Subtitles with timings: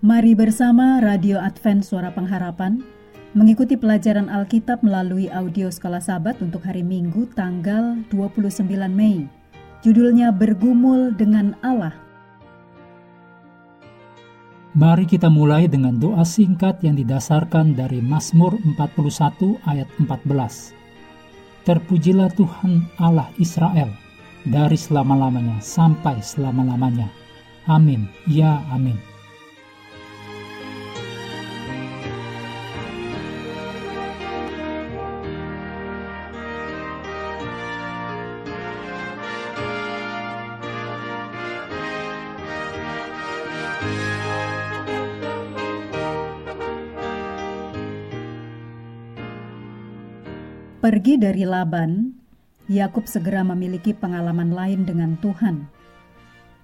[0.00, 2.80] Mari bersama Radio Advent Suara Pengharapan
[3.36, 9.28] mengikuti pelajaran Alkitab melalui audio Skala Sabat untuk hari Minggu tanggal 29 Mei.
[9.84, 11.92] Judulnya Bergumul dengan Allah.
[14.72, 21.68] Mari kita mulai dengan doa singkat yang didasarkan dari Mazmur 41 ayat 14.
[21.68, 23.92] Terpujilah Tuhan Allah Israel
[24.48, 27.12] dari selama-lamanya sampai selama-lamanya.
[27.68, 28.08] Amin.
[28.24, 29.09] Ya, amin.
[50.80, 52.08] Pergi dari Laban,
[52.64, 55.68] Yakub segera memiliki pengalaman lain dengan Tuhan.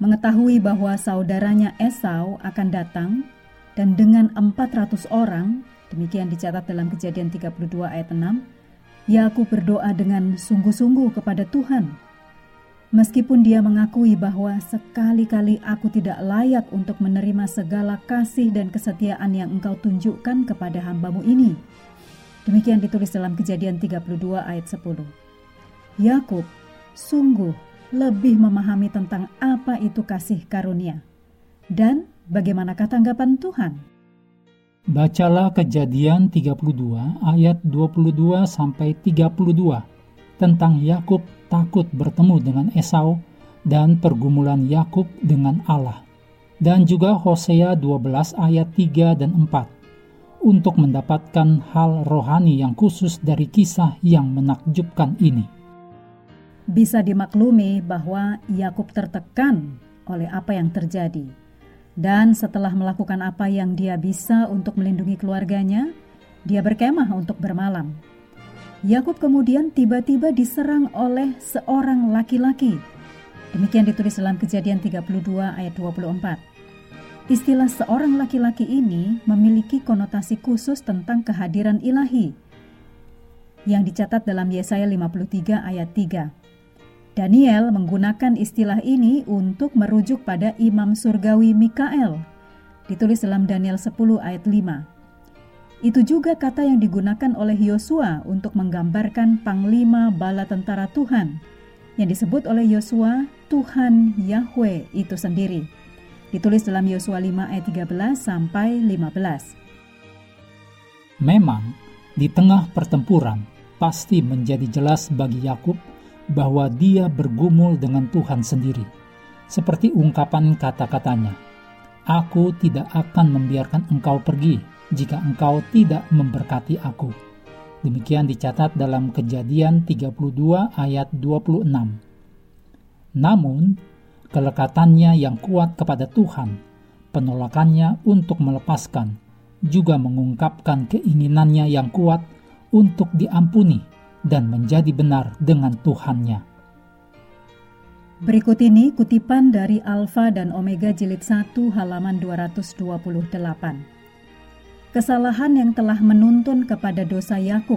[0.01, 3.29] Mengetahui bahwa saudaranya Esau akan datang
[3.77, 5.61] dan dengan 400 orang,
[5.93, 8.41] demikian dicatat dalam Kejadian 32 ayat 6,
[9.05, 11.93] Yakub berdoa dengan sungguh-sungguh kepada Tuhan.
[12.97, 19.53] Meskipun dia mengakui bahwa sekali-kali aku tidak layak untuk menerima segala kasih dan kesetiaan yang
[19.61, 21.53] engkau tunjukkan kepada hambamu ini,
[22.47, 24.07] Demikian ditulis dalam kejadian 32
[24.39, 25.03] ayat 10.
[25.99, 26.47] Yakub
[26.95, 27.51] sungguh
[27.91, 31.03] lebih memahami tentang apa itu kasih karunia.
[31.67, 33.83] Dan bagaimanakah tanggapan Tuhan?
[34.87, 36.63] Bacalah kejadian 32
[37.27, 39.83] ayat 22 sampai 32
[40.39, 43.19] tentang Yakub takut bertemu dengan Esau
[43.67, 46.07] dan pergumulan Yakub dengan Allah.
[46.63, 49.76] Dan juga Hosea 12 ayat 3 dan 4
[50.47, 55.43] untuk mendapatkan hal rohani yang khusus dari kisah yang menakjubkan ini.
[56.71, 61.27] Bisa dimaklumi bahwa Yakub tertekan oleh apa yang terjadi,
[61.99, 65.91] dan setelah melakukan apa yang dia bisa untuk melindungi keluarganya,
[66.47, 67.91] dia berkemah untuk bermalam.
[68.87, 72.79] Yakub kemudian tiba-tiba diserang oleh seorang laki-laki.
[73.51, 75.03] Demikian ditulis dalam Kejadian 32
[75.43, 76.56] ayat 24.
[77.27, 82.31] Istilah seorang laki-laki ini memiliki konotasi khusus tentang kehadiran ilahi
[83.67, 86.31] yang dicatat dalam Yesaya 53 ayat 3.
[87.19, 92.23] Daniel menggunakan istilah ini untuk merujuk pada imam surgawi Mikael.
[92.87, 93.91] Ditulis dalam Daniel 10
[94.23, 95.83] ayat 5.
[95.83, 101.43] Itu juga kata yang digunakan oleh Yosua untuk menggambarkan panglima bala tentara Tuhan
[101.99, 105.86] yang disebut oleh Yosua Tuhan Yahweh itu sendiri.
[106.27, 111.23] Ditulis dalam Yosua 5 ayat 13 sampai 15.
[111.23, 111.71] Memang
[112.19, 113.47] di tengah pertempuran
[113.79, 115.79] pasti menjadi jelas bagi Yakub
[116.27, 118.83] bahwa dia bergumul dengan Tuhan sendiri.
[119.47, 121.47] Seperti ungkapan kata-katanya,
[122.07, 124.59] Aku tidak akan membiarkan engkau pergi
[124.95, 127.11] jika engkau tidak memberkati aku.
[127.83, 131.71] Demikian dicatat dalam kejadian 32 ayat 26.
[133.15, 133.79] Namun,
[134.31, 136.59] kelekatannya yang kuat kepada Tuhan,
[137.17, 139.17] penolakannya untuk melepaskan,
[139.65, 142.21] juga mengungkapkan keinginannya yang kuat
[142.75, 143.81] untuk diampuni
[144.27, 146.43] dan menjadi benar dengan Tuhannya.
[148.17, 152.81] Berikut ini kutipan dari Alfa dan Omega jilid 1 halaman 228.
[154.97, 157.77] Kesalahan yang telah menuntun kepada dosa Yakub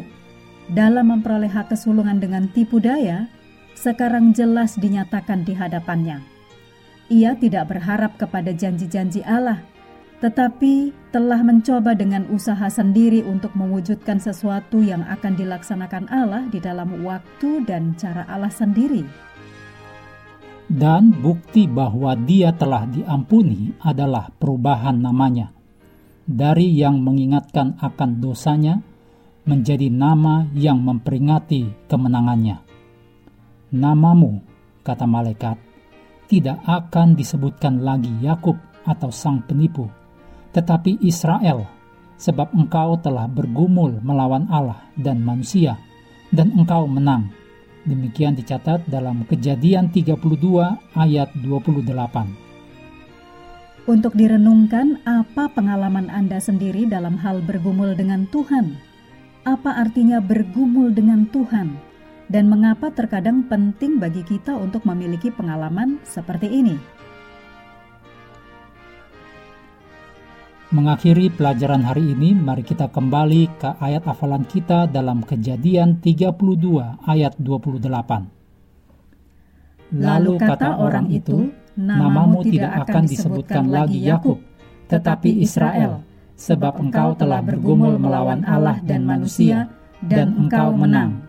[0.71, 3.27] dalam memperoleh hak kesulungan dengan tipu daya
[3.75, 6.38] sekarang jelas dinyatakan di hadapannya
[7.09, 9.66] ia tidak berharap kepada janji-janji Allah,
[10.22, 17.02] tetapi telah mencoba dengan usaha sendiri untuk mewujudkan sesuatu yang akan dilaksanakan Allah di dalam
[17.02, 19.03] waktu dan cara Allah sendiri.
[20.70, 25.50] Dan bukti bahwa dia telah diampuni adalah perubahan namanya.
[26.29, 28.78] Dari yang mengingatkan akan dosanya
[29.50, 32.62] menjadi nama yang memperingati kemenangannya.
[33.73, 34.46] Namamu,
[34.85, 35.58] kata malaikat,
[36.29, 38.55] tidak akan disebutkan lagi Yakub
[38.85, 39.90] atau sang penipu,
[40.53, 41.66] tetapi Israel,
[42.22, 45.81] sebab engkau telah bergumul melawan Allah dan manusia,
[46.29, 47.34] dan engkau menang.
[47.90, 50.22] Demikian dicatat dalam Kejadian 32
[50.93, 53.90] ayat 28.
[53.90, 58.78] Untuk direnungkan apa pengalaman Anda sendiri dalam hal bergumul dengan Tuhan?
[59.49, 61.89] Apa artinya bergumul dengan Tuhan?
[62.29, 66.78] Dan mengapa terkadang penting bagi kita untuk memiliki pengalaman seperti ini.
[70.70, 76.29] Mengakhiri pelajaran hari ini, mari kita kembali ke ayat hafalan kita dalam Kejadian 32
[77.09, 79.97] ayat 28.
[79.97, 84.37] Lalu kata orang itu, namamu tidak akan disebutkan lagi Yakub,
[84.93, 86.05] tetapi Israel,
[86.37, 89.73] sebab engkau telah bergumul melawan Allah dan manusia,
[90.05, 91.28] dan engkau menang.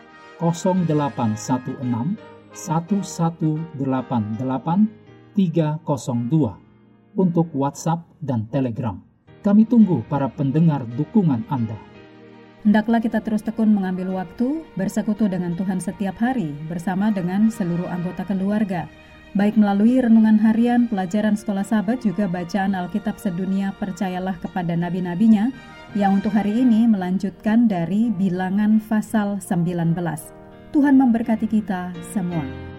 [0.41, 2.17] 0816
[2.51, 3.77] 1188
[5.37, 8.99] 302 untuk WhatsApp dan Telegram.
[9.41, 11.77] Kami tunggu para pendengar dukungan Anda.
[12.61, 18.21] Hendaklah kita terus tekun mengambil waktu bersekutu dengan Tuhan setiap hari bersama dengan seluruh anggota
[18.25, 18.85] keluarga
[19.31, 25.51] baik melalui renungan harian, pelajaran sekolah sahabat, juga bacaan Alkitab sedunia percayalah kepada nabi-nabinya,
[25.91, 29.91] yang untuk hari ini melanjutkan dari bilangan pasal 19.
[30.71, 32.70] Tuhan memberkati kita semua.